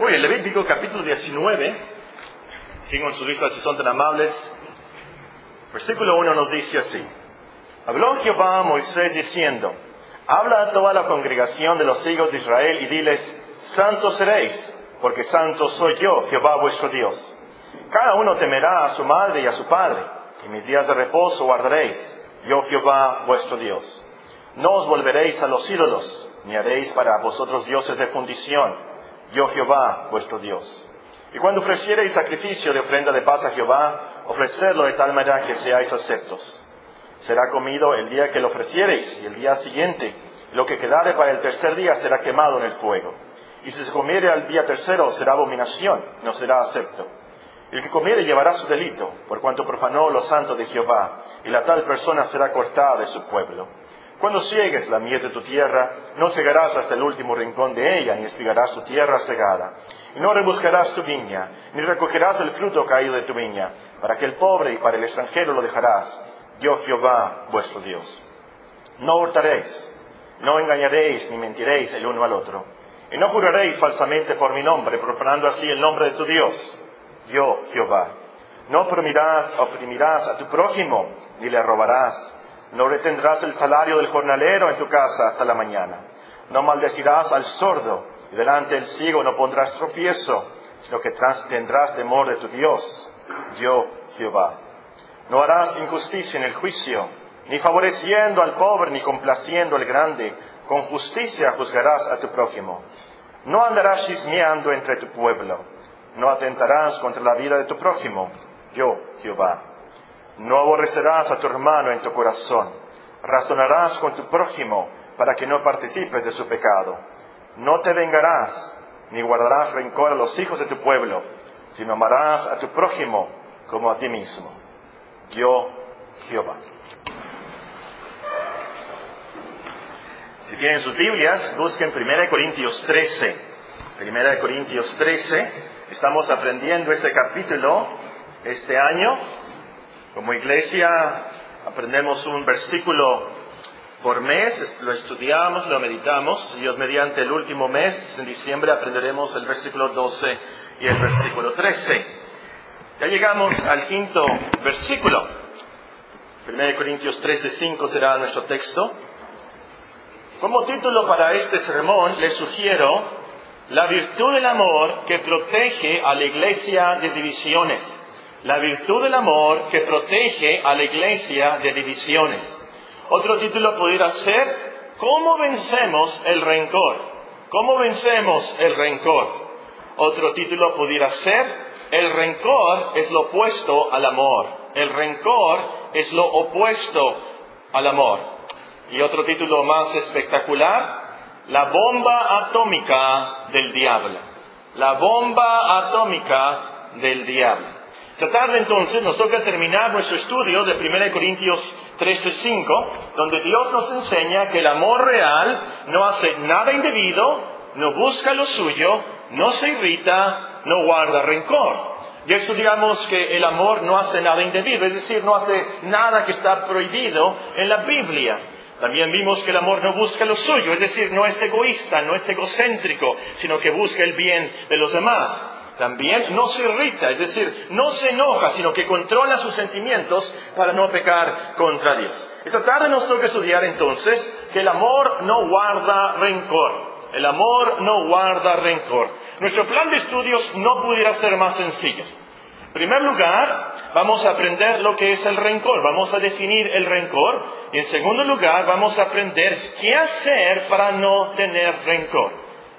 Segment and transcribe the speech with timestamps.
[0.00, 1.76] Hoy el Levítico capítulo 19,
[2.82, 4.30] sigo en sus listas si son tan amables,
[5.72, 7.04] versículo 1 nos dice así,
[7.84, 9.72] habló Jehová a Moisés diciendo,
[10.28, 13.42] habla a toda la congregación de los hijos de Israel y diles,
[13.74, 17.36] santos seréis, porque santo soy yo, Jehová vuestro Dios.
[17.90, 20.00] Cada uno temerá a su madre y a su padre,
[20.46, 24.06] y mis días de reposo guardaréis, yo Jehová vuestro Dios.
[24.54, 28.87] No os volveréis a los ídolos, ni haréis para vosotros dioses de fundición,
[29.32, 30.84] yo Jehová vuestro Dios.
[31.32, 35.54] Y cuando ofreciereis sacrificio de ofrenda de paz a Jehová, ofrecedlo de tal manera que
[35.56, 36.64] seáis aceptos.
[37.20, 40.14] Será comido el día que lo ofreciereis, y el día siguiente,
[40.52, 43.14] lo que quedare para el tercer día será quemado en el fuego.
[43.64, 47.06] Y si se comiere al día tercero será abominación, no será acepto.
[47.70, 51.64] El que comiere llevará su delito, por cuanto profanó los santos de Jehová, y la
[51.64, 53.68] tal persona será cortada de su pueblo.
[54.20, 58.16] Cuando ciegues la mies de tu tierra, no cegarás hasta el último rincón de ella,
[58.16, 59.74] ni espigarás tu tierra cegada.
[60.16, 64.24] Y no rebuscarás tu viña, ni recogerás el fruto caído de tu viña, para que
[64.24, 66.20] el pobre y para el extranjero lo dejarás.
[66.58, 68.24] Yo Jehová, vuestro Dios.
[68.98, 69.96] No hurtaréis,
[70.40, 72.64] no engañaréis, ni mentiréis el uno al otro.
[73.12, 76.78] Y no juraréis falsamente por mi nombre, profanando así el nombre de tu Dios.
[77.28, 78.08] Yo Jehová.
[78.68, 81.06] No oprimirás, oprimirás a tu prójimo,
[81.38, 82.34] ni le robarás
[82.72, 85.96] no retendrás el salario del jornalero en tu casa hasta la mañana.
[86.50, 90.52] No maldecirás al sordo, y delante del ciego no pondrás tropiezo,
[90.82, 91.12] sino que
[91.48, 93.10] tendrás temor de tu Dios,
[93.58, 94.54] yo Jehová.
[95.30, 97.06] No harás injusticia en el juicio,
[97.48, 100.34] ni favoreciendo al pobre, ni complaciendo al grande.
[100.66, 102.82] Con justicia juzgarás a tu prójimo.
[103.46, 105.64] No andarás chismeando entre tu pueblo.
[106.16, 108.30] No atentarás contra la vida de tu prójimo,
[108.74, 109.67] yo Jehová.
[110.38, 112.72] No aborrecerás a tu hermano en tu corazón.
[113.22, 116.98] Razonarás con tu prójimo para que no participes de su pecado.
[117.56, 118.80] No te vengarás,
[119.10, 121.22] ni guardarás rencor a los hijos de tu pueblo,
[121.72, 123.28] sino amarás a tu prójimo
[123.66, 124.52] como a ti mismo.
[125.30, 125.70] Yo,
[126.28, 126.54] Jehová.
[130.46, 133.36] Si tienen sus Biblias, busquen 1 Corintios 13.
[134.00, 135.52] 1 Corintios 13.
[135.90, 137.86] Estamos aprendiendo este capítulo
[138.44, 139.18] este año
[140.14, 140.88] como iglesia
[141.66, 143.28] aprendemos un versículo
[144.02, 146.56] por mes, lo estudiamos, lo meditamos.
[146.60, 150.38] Dios mediante el último mes, en diciembre, aprenderemos el versículo 12
[150.80, 152.06] y el versículo 13.
[153.00, 154.24] Ya llegamos al quinto
[154.62, 155.28] versículo.
[156.48, 158.92] 1 Corintios 13, 5 será nuestro texto.
[160.40, 163.18] Como título para este sermón les sugiero
[163.70, 167.97] la virtud del amor que protege a la iglesia de divisiones
[168.44, 172.64] la virtud del amor que protege a la iglesia de divisiones.
[173.10, 176.96] Otro título pudiera ser, ¿cómo vencemos el rencor?
[177.48, 179.48] ¿Cómo vencemos el rencor?
[179.96, 181.46] Otro título pudiera ser,
[181.90, 184.46] el rencor es lo opuesto al amor.
[184.74, 185.60] El rencor
[185.94, 187.16] es lo opuesto
[187.72, 188.20] al amor.
[188.90, 191.08] Y otro título más espectacular,
[191.48, 194.18] la bomba atómica del diablo.
[194.76, 197.77] La bomba atómica del diablo.
[198.26, 204.48] Tarde entonces nos toca terminar nuestro estudio de 1 Corintios 3.5, donde Dios nos enseña
[204.48, 210.62] que el amor real no hace nada indebido, no busca lo suyo, no se irrita,
[210.64, 211.96] no guarda rencor.
[212.26, 216.32] Ya estudiamos que el amor no hace nada indebido, es decir, no hace nada que
[216.32, 218.38] está prohibido en la Biblia.
[218.80, 222.14] También vimos que el amor no busca lo suyo, es decir, no es egoísta, no
[222.14, 225.57] es egocéntrico, sino que busca el bien de los demás.
[225.78, 230.72] También no se irrita, es decir, no se enoja, sino que controla sus sentimientos para
[230.72, 232.30] no pecar contra Dios.
[232.44, 236.98] Esta tarde nos toca estudiar entonces que el amor no guarda rencor.
[237.12, 239.08] El amor no guarda rencor.
[239.38, 242.04] Nuestro plan de estudios no pudiera ser más sencillo.
[242.66, 246.86] En primer lugar, vamos a aprender lo que es el rencor, vamos a definir el
[246.86, 247.40] rencor.
[247.72, 252.32] Y en segundo lugar, vamos a aprender qué hacer para no tener rencor.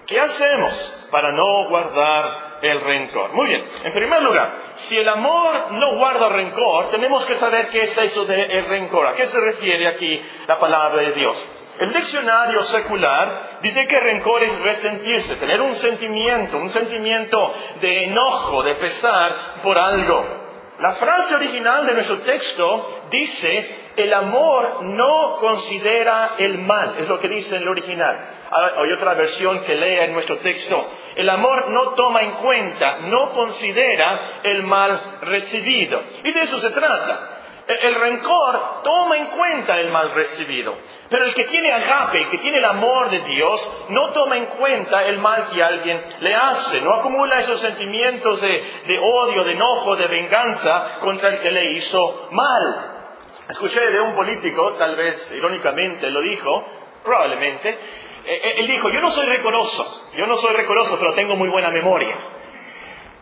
[0.06, 3.34] ¿Qué hacemos para no guardar el rencor.
[3.34, 7.82] Muy bien, en primer lugar, si el amor no guarda rencor, tenemos que saber qué
[7.84, 9.08] es eso de rencor.
[9.08, 11.52] ¿A qué se refiere aquí la palabra de Dios?
[11.80, 18.64] El diccionario secular dice que rencor es resentirse, tener un sentimiento, un sentimiento de enojo,
[18.64, 20.40] de pesar por algo.
[20.80, 27.20] La frase original de nuestro texto dice, el amor no considera el mal, es lo
[27.20, 28.18] que dice en el original.
[28.52, 30.88] Hay otra versión que lea en nuestro texto.
[31.16, 36.02] El amor no toma en cuenta, no considera el mal recibido.
[36.24, 37.40] Y de eso se trata.
[37.70, 40.76] El rencor toma en cuenta el mal recibido.
[41.08, 44.48] Pero el que tiene agape, el que tiene el amor de Dios, no toma en
[44.48, 46.82] cuenta el mal que alguien le hace.
[46.82, 52.30] No acumula esos sentimientos de, odio, de enojo, de venganza contra el que le hizo
[52.32, 52.96] mal.
[53.50, 56.66] Escuché de un político, tal vez irónicamente lo dijo,
[57.04, 57.78] probablemente,
[58.30, 62.16] él dijo, yo no soy recoroso, yo no soy recoroso, pero tengo muy buena memoria.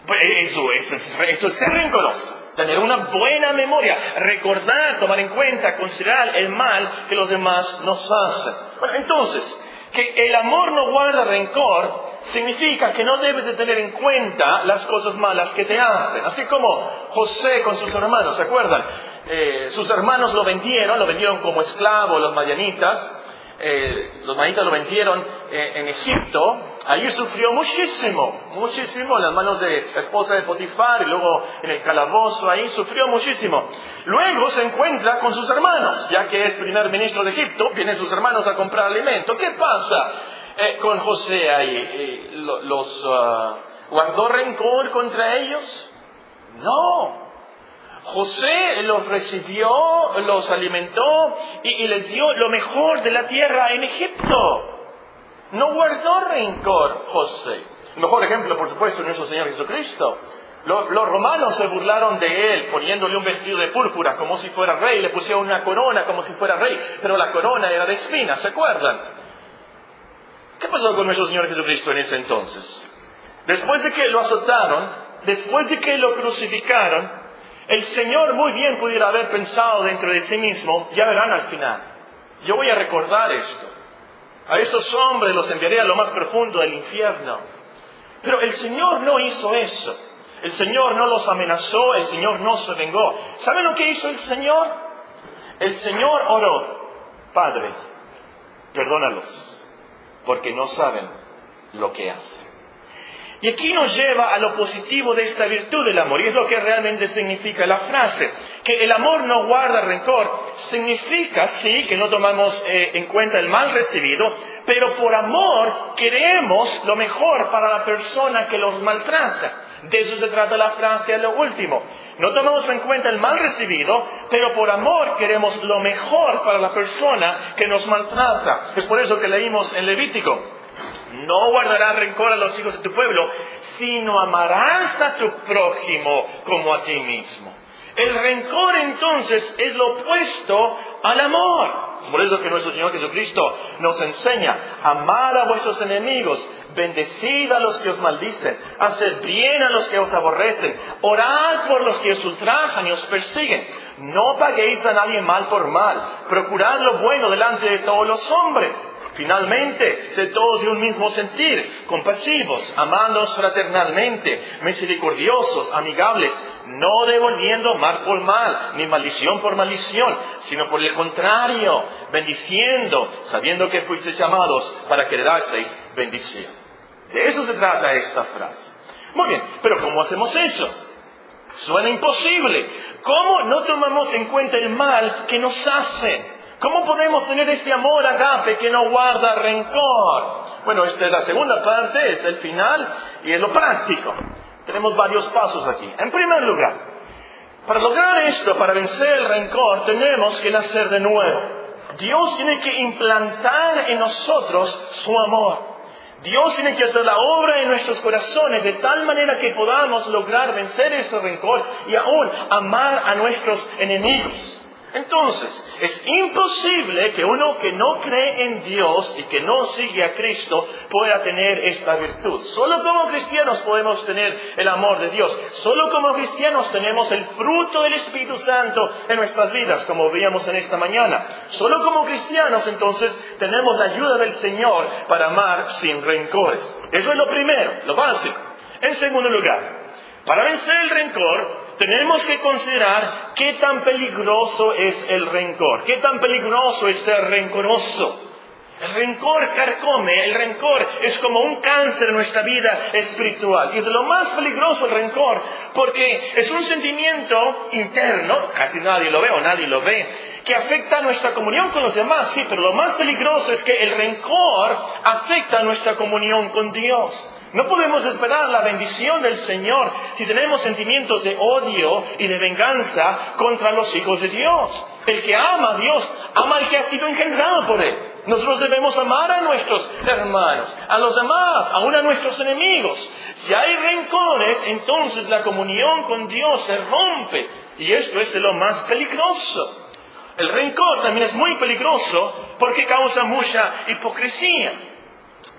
[0.06, 5.78] Pues, eso, eso, eso es ser rencoroso tener una buena memoria, recordar, tomar en cuenta,
[5.78, 8.54] considerar el mal que los demás nos hacen.
[8.80, 9.64] Bueno, entonces,
[9.94, 14.86] que el amor no guarda rencor significa que no debes de tener en cuenta las
[14.88, 16.26] cosas malas que te hacen.
[16.26, 18.84] Así como José con sus hermanos, ¿se acuerdan?
[19.30, 23.17] Eh, sus hermanos lo vendieron, lo vendieron como esclavo los mayanitas,
[23.60, 29.60] eh, los manitas lo vendieron eh, en Egipto, allí sufrió muchísimo, muchísimo en las manos
[29.60, 33.68] de la esposa de Potifar y luego en el calabozo ahí sufrió muchísimo.
[34.06, 38.12] Luego se encuentra con sus hermanos, ya que es primer ministro de Egipto, vienen sus
[38.12, 39.36] hermanos a comprar alimento.
[39.36, 40.12] ¿Qué pasa
[40.58, 42.30] eh, con José ahí?
[42.36, 43.56] ¿Los ah,
[43.90, 45.92] guardó rencor contra ellos?
[46.62, 47.27] No,
[48.14, 49.70] José los recibió,
[50.20, 54.80] los alimentó y, les dio lo mejor de la tierra en Egipto.
[55.52, 57.62] No guardó rencor José.
[57.96, 60.18] El mejor ejemplo, por supuesto, es nuestro Señor Jesucristo.
[60.66, 64.76] Los, los, romanos se burlaron de él poniéndole un vestido de púrpura como si fuera
[64.76, 68.40] rey, le pusieron una corona como si fuera rey, pero la corona era de espinas,
[68.40, 69.02] ¿se acuerdan?
[70.60, 72.94] ¿Qué pasó con nuestro Señor Jesucristo en ese entonces?
[73.46, 74.90] Después de que lo azotaron,
[75.26, 77.27] después de que lo crucificaron,
[77.68, 81.82] el Señor muy bien pudiera haber pensado dentro de sí mismo, ya verán al final,
[82.46, 83.68] yo voy a recordar esto.
[84.50, 87.40] A estos hombres los enviaré a lo más profundo del infierno.
[88.22, 89.96] Pero el Señor no hizo eso.
[90.42, 93.18] El Señor no los amenazó, el Señor no se vengó.
[93.40, 94.68] ¿Saben lo que hizo el Señor?
[95.60, 96.92] El Señor oró,
[97.34, 97.72] Padre,
[98.74, 99.66] perdónalos,
[100.26, 101.10] porque no saben
[101.74, 102.47] lo que hacen.
[103.40, 106.48] Y aquí nos lleva a lo positivo de esta virtud del amor, y es lo
[106.48, 108.32] que realmente significa la frase,
[108.64, 113.48] que el amor no guarda rencor, significa, sí, que no tomamos eh, en cuenta el
[113.48, 114.26] mal recibido,
[114.66, 119.64] pero por amor queremos lo mejor para la persona que los maltrata.
[119.84, 121.84] De eso se trata la frase a lo último.
[122.18, 126.74] No tomamos en cuenta el mal recibido, pero por amor queremos lo mejor para la
[126.74, 128.74] persona que nos maltrata.
[128.76, 130.57] Es por eso que leímos en Levítico,
[131.14, 133.30] no guardarás rencor a los hijos de tu pueblo,
[133.78, 137.54] sino amarás a tu prójimo como a ti mismo.
[137.98, 141.88] El rencor entonces es lo opuesto al amor.
[142.12, 147.80] Por eso que nuestro Señor Jesucristo nos enseña, amar a vuestros enemigos, bendecid a los
[147.80, 152.24] que os maldicen, hacer bien a los que os aborrecen, orad por los que os
[152.24, 153.68] ultrajan y os persiguen.
[153.98, 158.76] No paguéis a nadie mal por mal, procurad lo bueno delante de todos los hombres
[159.18, 166.32] Finalmente, sé todos de un mismo sentir, compasivos, amándonos fraternalmente, misericordiosos, amigables,
[166.68, 173.68] no devolviendo mal por mal, ni maldición por maldición, sino por el contrario, bendiciendo, sabiendo
[173.70, 176.52] que fuisteis llamados para que heredaseis bendición.
[177.12, 178.72] De eso se trata esta frase.
[179.16, 180.70] Muy bien, pero ¿cómo hacemos eso?
[181.56, 182.70] Suena imposible.
[183.02, 186.37] ¿Cómo no tomamos en cuenta el mal que nos hacen?
[186.60, 190.42] ¿Cómo podemos tener este amor agape que no guarda rencor?
[190.66, 192.88] Bueno, esta es la segunda parte, es el final
[193.24, 194.14] y es lo práctico.
[194.66, 195.92] Tenemos varios pasos aquí.
[196.00, 196.74] En primer lugar,
[197.68, 201.42] para lograr esto, para vencer el rencor, tenemos que nacer de nuevo.
[202.00, 204.70] Dios tiene que implantar en nosotros
[205.04, 205.78] su amor.
[206.24, 210.56] Dios tiene que hacer la obra en nuestros corazones de tal manera que podamos lograr
[210.56, 214.64] vencer ese rencor y aún amar a nuestros enemigos.
[214.94, 220.14] Entonces, es imposible que uno que no cree en Dios y que no sigue a
[220.14, 222.40] Cristo pueda tener esta virtud.
[222.40, 225.38] Solo como cristianos podemos tener el amor de Dios.
[225.52, 230.56] Solo como cristianos tenemos el fruto del Espíritu Santo en nuestras vidas, como veíamos en
[230.56, 231.26] esta mañana.
[231.50, 236.64] Solo como cristianos entonces tenemos la ayuda del Señor para amar sin rencores.
[236.94, 238.40] Eso es lo primero, lo básico.
[238.82, 239.92] En segundo lugar,
[240.26, 246.20] para vencer el rencor, tenemos que considerar qué tan peligroso es el rencor, qué tan
[246.20, 248.24] peligroso es ser rencoroso.
[248.80, 253.72] El rencor carcome, el rencor es como un cáncer en nuestra vida espiritual.
[253.74, 255.42] Y es lo más peligroso el rencor,
[255.74, 260.08] porque es un sentimiento interno, casi nadie lo ve o nadie lo ve,
[260.46, 263.92] que afecta nuestra comunión con los demás, sí, pero lo más peligroso es que el
[263.92, 267.37] rencor afecta nuestra comunión con Dios.
[267.54, 273.36] No podemos esperar la bendición del Señor si tenemos sentimientos de odio y de venganza
[273.38, 274.86] contra los hijos de Dios.
[275.06, 277.96] El que ama a Dios, ama al que ha sido engendrado por Él.
[278.28, 283.10] Nosotros debemos amar a nuestros hermanos, a los demás, aún a nuestros enemigos.
[283.44, 287.50] Si hay rencores, entonces la comunión con Dios se rompe.
[287.78, 289.88] Y esto es lo más peligroso.
[290.36, 294.74] El rencor también es muy peligroso porque causa mucha hipocresía.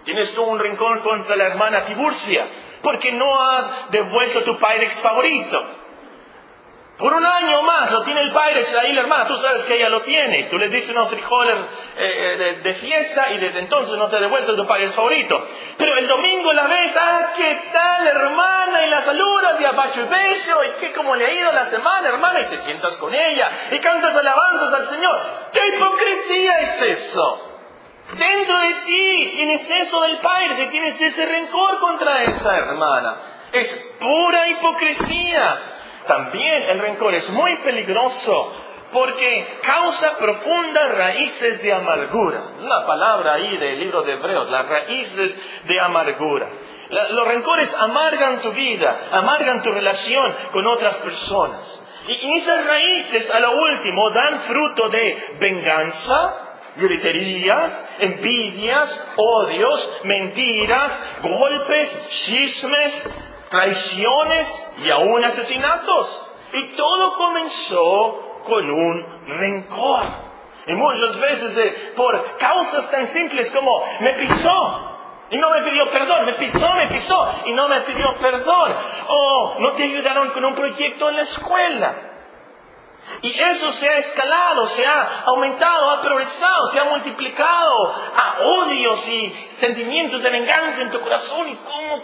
[0.09, 2.47] Tienes tú un rencor contra la hermana Tiburcia
[2.81, 5.63] porque no ha devuelto tu Pyrex favorito.
[6.97, 9.91] Por un año más lo tiene el Pyrex ahí la hermana, tú sabes que ella
[9.91, 10.45] lo tiene.
[10.45, 11.59] Tú le dices unos frijoles
[11.99, 15.47] eh, de, fiesta y desde entonces no te ha devuelto tu Pyrex favorito.
[15.77, 18.87] Pero el domingo la ves, ah, ¿qué tal hermana?
[18.87, 22.09] Y la saludas y abajo el beso y qué como le ha ido la semana
[22.09, 25.21] hermana y te sientas con ella y cantas alabanzas al Señor.
[25.53, 27.48] ¿Qué hipocresía es eso?
[28.13, 33.17] Dentro de ti tienes eso del Padre, tienes ese rencor contra esa hermana.
[33.53, 35.63] Es pura hipocresía.
[36.07, 42.43] También el rencor es muy peligroso porque causa profundas raíces de amargura.
[42.61, 46.49] La palabra ahí del libro de Hebreos, las raíces de amargura.
[47.11, 51.85] los rencores amargan tu vida, amargan tu relación con otras personas.
[52.09, 56.48] Y esas raíces, a lo último, dan fruto de venganza,
[56.79, 63.11] griterías, envidias, odios, mentiras, golpes, chismes,
[63.51, 66.31] traiciones y aún asesinatos.
[66.53, 70.03] Y todo comenzó con un rencor.
[70.67, 74.89] Y muchas veces eh, por causas tan simples como me pisó
[75.31, 78.75] y no me pidió perdón, me pisó, me pisó y no me pidió perdón.
[79.09, 82.08] O no te ayudaron con un proyecto en la escuela.
[83.23, 89.09] Y eso se ha escalado, se ha aumentado, ha progresado, se ha multiplicado a odios
[89.09, 91.49] y sentimientos de venganza en tu corazón.
[91.49, 92.03] ¿Y cómo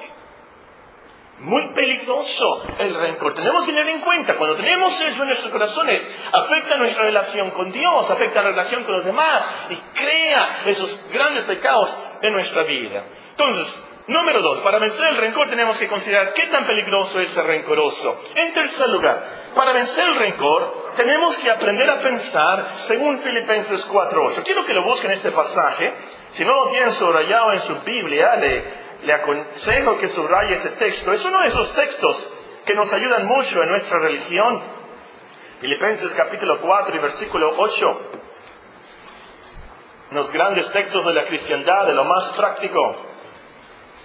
[1.45, 3.35] muy peligroso el rencor.
[3.35, 6.01] Tenemos que tener en cuenta, cuando tenemos eso en nuestros corazones,
[6.33, 11.45] afecta nuestra relación con Dios, afecta la relación con los demás y crea esos grandes
[11.45, 13.07] pecados en nuestra vida.
[13.31, 17.45] Entonces, número dos, para vencer el rencor tenemos que considerar qué tan peligroso es el
[17.45, 18.23] rencoroso.
[18.35, 24.43] En tercer lugar, para vencer el rencor tenemos que aprender a pensar según Filipenses 4.8.
[24.45, 25.93] Quiero que lo busquen este pasaje.
[26.33, 31.13] Si no lo tienen subrayado en su Biblia, le le aconsejo que subraye ese texto.
[31.13, 32.29] Es uno de esos textos
[32.65, 34.63] que nos ayudan mucho en nuestra religión.
[35.61, 38.01] Filipenses capítulo 4 y versículo 8.
[40.13, 42.97] Los grandes textos de la cristiandad, de lo más práctico.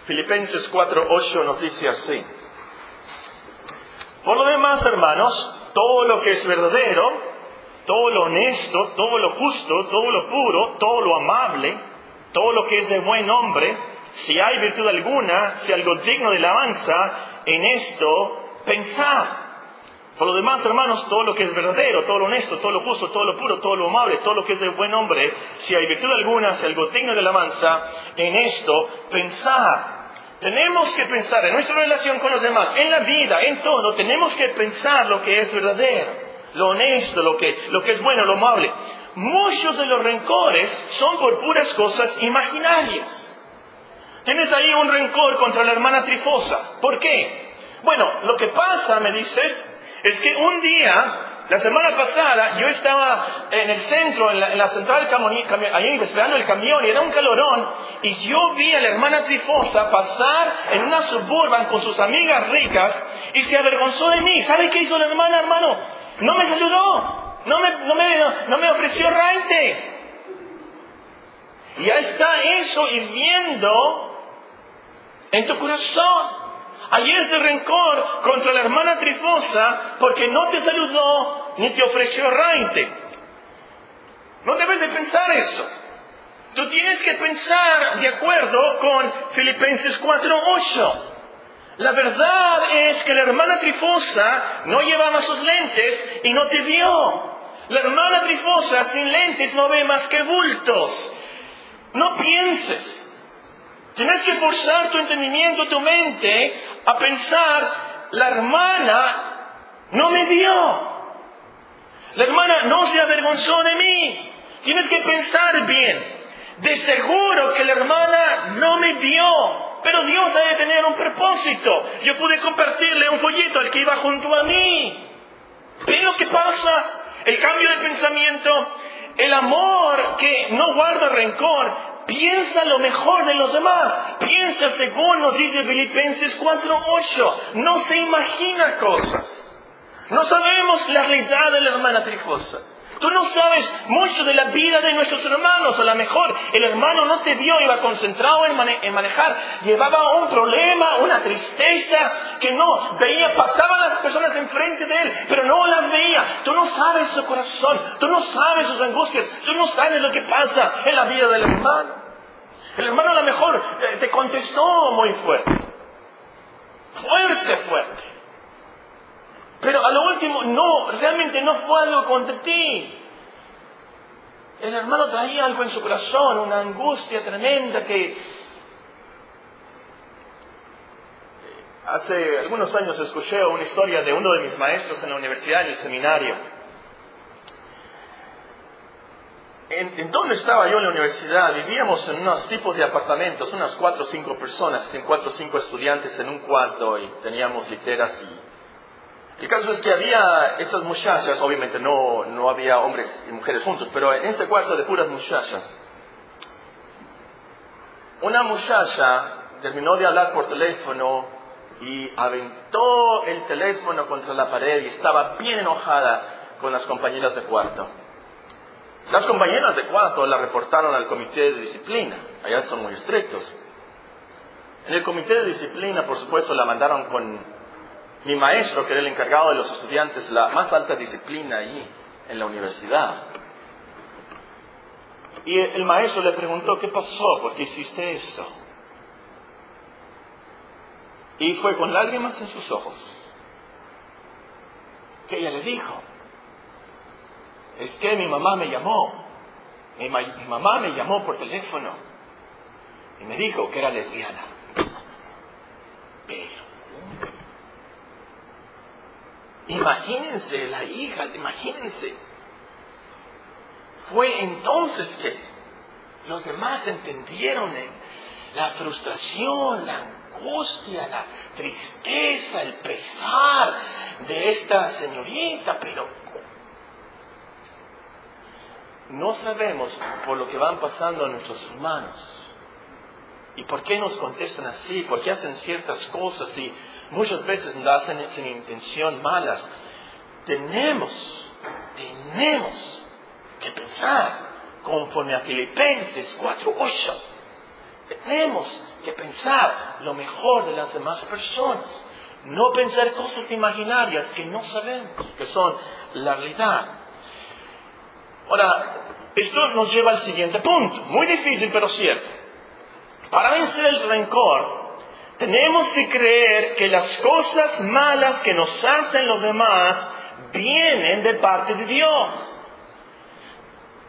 [0.05, 2.23] Filipenses 4, 8 nos dice así.
[4.23, 7.11] Por lo demás, hermanos, todo lo que es verdadero,
[7.85, 11.77] todo lo honesto, todo lo justo, todo lo puro, todo lo amable,
[12.31, 13.77] todo lo que es de buen nombre,
[14.11, 19.25] si hay virtud alguna, si algo digno de alabanza, en esto pensad.
[20.17, 23.09] Por lo demás, hermanos, todo lo que es verdadero, todo lo honesto, todo lo justo,
[23.09, 25.87] todo lo puro, todo lo amable, todo lo que es de buen hombre, si hay
[25.87, 29.98] virtud alguna, si algo digno de alabanza, en esto pensad.
[30.39, 34.33] Tenemos que pensar en nuestra relación con los demás, en la vida, en todo, tenemos
[34.35, 36.11] que pensar lo que es verdadero,
[36.53, 38.71] lo honesto, lo que, lo que es bueno, lo amable.
[39.15, 43.25] Muchos de los rencores son por puras cosas imaginarias.
[44.23, 46.79] Tienes ahí un rencor contra la hermana Trifosa.
[46.81, 47.49] ¿Por qué?
[47.83, 49.69] Bueno, lo que pasa, me dices,
[50.03, 55.07] es que un día, la semana pasada, yo estaba en el centro, en la, central,
[55.73, 57.69] ahí esperando el camión, y era un calorón,
[58.03, 63.03] y yo vi a la hermana Trifosa pasar en una suburban con sus amigas ricas,
[63.33, 64.43] y se avergonzó de mí.
[64.43, 65.75] ¿Sabe qué hizo la hermana, hermano?
[66.19, 69.95] No me saludó, no me, no me, no me ofreció raite.
[71.79, 74.19] Ya está eso hirviendo
[75.31, 76.38] en tu corazón.
[76.91, 82.89] Hay ese rencor contra la hermana Trifosa porque no te saludó ni te ofreció rainte.
[84.45, 85.69] No debes de pensar eso.
[86.55, 91.03] Tú tienes que pensar de acuerdo con Filipenses 4.8.
[91.77, 97.39] La verdad es que la hermana Trifosa no llevaba sus lentes y no te vio.
[97.69, 101.13] La hermana Trifosa sin lentes no ve más que bultos.
[101.93, 102.98] No pienses.
[103.99, 109.15] Tienes que forzar tu entendimiento, tu mente, a pensar, la hermana
[109.91, 110.89] no me vio.
[112.15, 114.31] La hermana no se avergonzó de mí.
[114.63, 116.15] Tienes que pensar bien.
[116.59, 119.79] De seguro que la hermana no me vio.
[119.83, 121.85] Pero Dios ha de tener un propósito.
[122.03, 125.07] Yo pude compartirle un folleto al que iba junto a mí.
[125.85, 127.01] ¿Ven lo que pasa?
[127.25, 128.77] El cambio de pensamiento,
[129.17, 133.97] el amor que no guarda rencor, Piensa lo mejor de los demás.
[134.19, 137.33] Piensa según nos dice Filipenses 4.8.
[137.55, 139.49] No se imagina cosas.
[140.09, 142.59] No sabemos la realidad de la hermana Trifosa.
[142.99, 145.79] Tú no sabes mucho de la vida de nuestros hermanos.
[145.79, 149.37] A lo mejor el hermano no te vio, iba concentrado en, manejar.
[149.63, 153.33] Llevaba un problema, una tristeza que no veía.
[153.35, 156.23] Pasaban las personas enfrente de él, pero no las veía.
[156.43, 157.79] Tú no sabes su corazón.
[157.99, 159.27] Tú no sabes sus angustias.
[159.45, 161.93] Tú no sabes lo que pasa en la vida del hermano.
[162.77, 165.51] El hermano a lo mejor eh, te contestó muy fuerte.
[166.93, 168.08] Fuerte, fuerte.
[169.61, 172.95] Pero a lo último, no, realmente no fue algo contra ti.
[174.61, 178.17] El hermano traía algo en su corazón, una angustia tremenda que
[181.85, 185.67] hace algunos años escuché una historia de uno de mis maestros en la universidad, en
[185.67, 186.35] el seminario.
[189.69, 193.75] En, en, donde estaba yo en la universidad, vivíamos en unos tipos de apartamentos, unas
[193.75, 198.21] cuatro o cinco personas, en cuatro o cinco estudiantes en un cuarto y teníamos literas
[198.21, 198.58] y
[199.41, 203.89] el caso es que había estas muchachas, obviamente no, no había hombres y mujeres juntos,
[203.93, 205.79] pero en este cuarto de puras muchachas,
[208.21, 211.25] una muchacha terminó de hablar por teléfono
[211.81, 217.43] y aventó el teléfono contra la pared y estaba bien enojada con las compañeras de
[217.43, 217.87] cuarto.
[219.11, 223.49] Las compañeras de cuarto la reportaron al comité de disciplina, allá son muy estrictos.
[224.87, 227.58] En el comité de disciplina, por supuesto, la mandaron con
[228.25, 231.87] mi maestro, que era el encargado de los estudiantes, la más alta disciplina ahí
[232.27, 233.23] en la universidad.
[235.45, 237.41] Y el maestro le preguntó, ¿qué pasó?
[237.41, 238.45] ¿Por qué hiciste esto?
[241.39, 243.15] Y fue con lágrimas en sus ojos
[245.29, 245.93] que ella le dijo,
[247.79, 249.13] es que mi mamá me llamó,
[249.97, 251.91] mi mamá me llamó por teléfono
[253.21, 254.41] y me dijo que era lesbiana.
[256.27, 256.68] Pero
[259.69, 262.15] Imagínense, la hija, imagínense.
[264.11, 265.37] Fue entonces que
[266.27, 267.71] los demás entendieron
[268.55, 273.75] la frustración, la angustia, la tristeza, el pesar
[274.27, 276.07] de esta señorita, pero
[279.09, 279.91] no sabemos
[280.25, 282.38] por lo que van pasando nuestros hermanos.
[283.59, 285.01] ¿Y por qué nos contestan así?
[285.01, 286.73] ¿Por qué hacen ciertas cosas y
[287.11, 289.69] muchas veces lo hacen sin intención malas.
[290.45, 291.45] Tenemos,
[291.97, 293.05] tenemos
[293.59, 297.23] que pensar conforme a Filipenses 4.8.
[298.23, 302.05] Tenemos que pensar lo mejor de las demás personas.
[302.45, 305.75] No pensar cosas imaginarias que no sabemos, que son
[306.13, 306.91] la realidad.
[308.47, 312.38] Ahora, esto nos lleva al siguiente punto, muy difícil pero cierto.
[313.29, 314.79] Para vencer el rencor,
[315.37, 320.11] tenemos que creer que las cosas malas que nos hacen los demás
[320.51, 322.55] vienen de parte de Dios.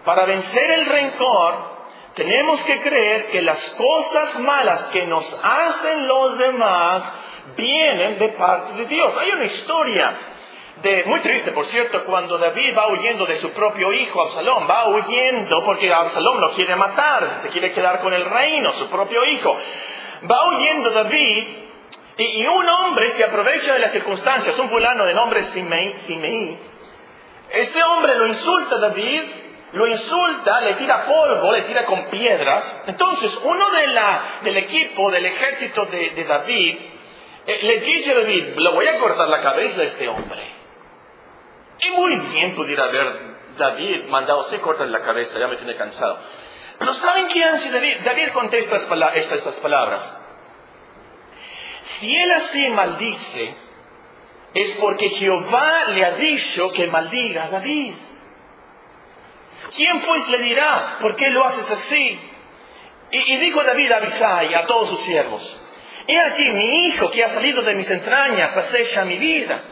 [0.04, 1.80] Para vencer el rencor,
[2.14, 7.14] tenemos que creer que las cosas malas que nos hacen los demás
[7.56, 9.16] vienen de parte de Dios.
[9.18, 10.18] Hay una historia
[11.06, 15.62] muy triste, por cierto, cuando David va huyendo de su propio hijo Absalón, va huyendo
[15.64, 19.56] porque Absalón lo quiere matar, se quiere quedar con el reino, su propio hijo
[20.28, 21.44] va huyendo David
[22.16, 26.58] y, un hombre se aprovecha de las circunstancias, un fulano de nombre Simei,
[27.50, 29.22] Este hombre lo insulta a David,
[29.72, 32.84] lo insulta, le tira polvo, le tira con piedras.
[32.88, 36.78] Entonces, uno de la, del equipo, del ejército de, David,
[37.46, 40.59] eh, le dice a David, le voy a cortar la cabeza a este hombre.
[41.82, 46.18] Y muy bien pudiera haber David mandado, se corta la cabeza, ya me tiene cansado.
[46.78, 47.98] Pero ¿saben qué hace David?
[48.04, 50.18] David contesta estas palabras.
[51.98, 53.54] Si él así maldice,
[54.54, 57.94] es porque Jehová le ha dicho que maldiga a David.
[59.76, 62.20] ¿Quién pues le dirá, por qué lo haces así?
[63.12, 65.60] Y, dijo David a Abisai, a todos sus siervos,
[66.06, 69.62] he aquí mi hijo que ha salido de mis entrañas acecha mi vida.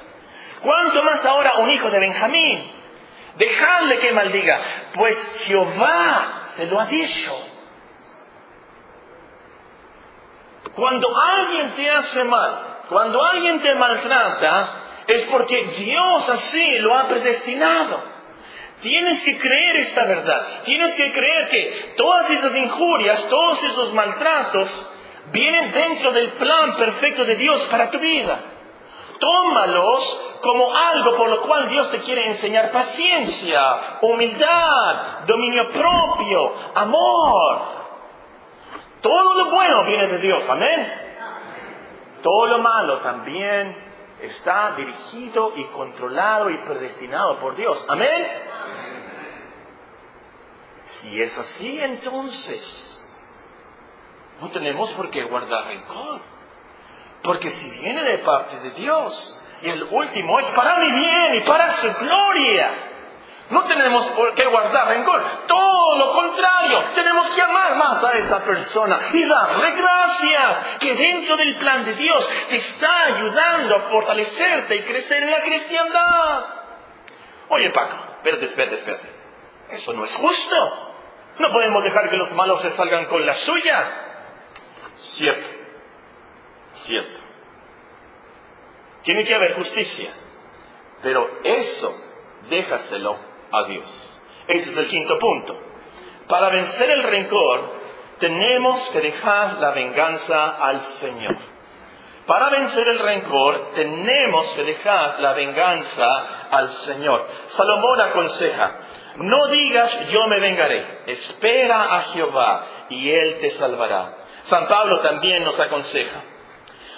[0.62, 2.73] ¿Cuánto más ahora un hijo de Benjamín?
[3.37, 4.61] Dejadle que maldiga,
[4.94, 7.33] pues Jehová se lo ha dicho.
[10.75, 17.09] Cuando alguien te hace mal, cuando alguien te maltrata, es porque Dios así lo ha
[17.09, 18.03] predestinado.
[18.81, 20.62] Tienes que creer esta verdad.
[20.64, 24.90] Tienes que creer que todas esas injurias, todos esos maltratos,
[25.33, 28.38] vienen dentro del plan perfecto de Dios para tu vida.
[29.18, 37.59] Tómalos como algo por lo cual Dios te quiere enseñar paciencia, humildad, dominio propio, amor.
[39.00, 40.92] Todo lo bueno viene de Dios, amén.
[42.22, 43.76] Todo lo malo también
[44.20, 48.26] está dirigido y controlado y predestinado por Dios, amén.
[50.85, 52.94] Si es así, entonces
[54.40, 56.38] no tenemos por qué guardar rencor.
[57.22, 61.40] Porque si viene de parte de Dios, y el último es para mi bien y
[61.40, 62.88] para su gloria,
[63.50, 65.46] no tenemos qué guardar rencor.
[65.46, 71.37] Todo lo contrario, tenemos que amar más a esa persona y darle gracias que dentro
[71.37, 76.44] del plan de Dios te está ayudando a fortalecerte y crecer en la cristiandad.
[77.48, 79.09] Oye Paco, espérate, espérate, espérate.
[79.70, 80.94] Eso no es justo.
[81.38, 84.04] No podemos dejar que los malos se salgan con la suya.
[84.96, 85.48] Cierto,
[86.84, 87.20] cierto.
[89.02, 90.10] Tiene que haber justicia,
[91.02, 91.94] pero eso
[92.48, 93.16] déjaselo
[93.52, 94.22] a Dios.
[94.48, 95.56] Ese es el quinto punto.
[96.28, 97.78] Para vencer el rencor,
[98.18, 101.36] tenemos que dejar la venganza al Señor.
[102.26, 107.26] Para vencer el rencor, tenemos que dejar la venganza al Señor.
[107.46, 108.70] Salomón aconseja,
[109.16, 114.16] no digas yo me vengaré, espera a Jehová y Él te salvará.
[114.42, 116.22] San Pablo también nos aconseja,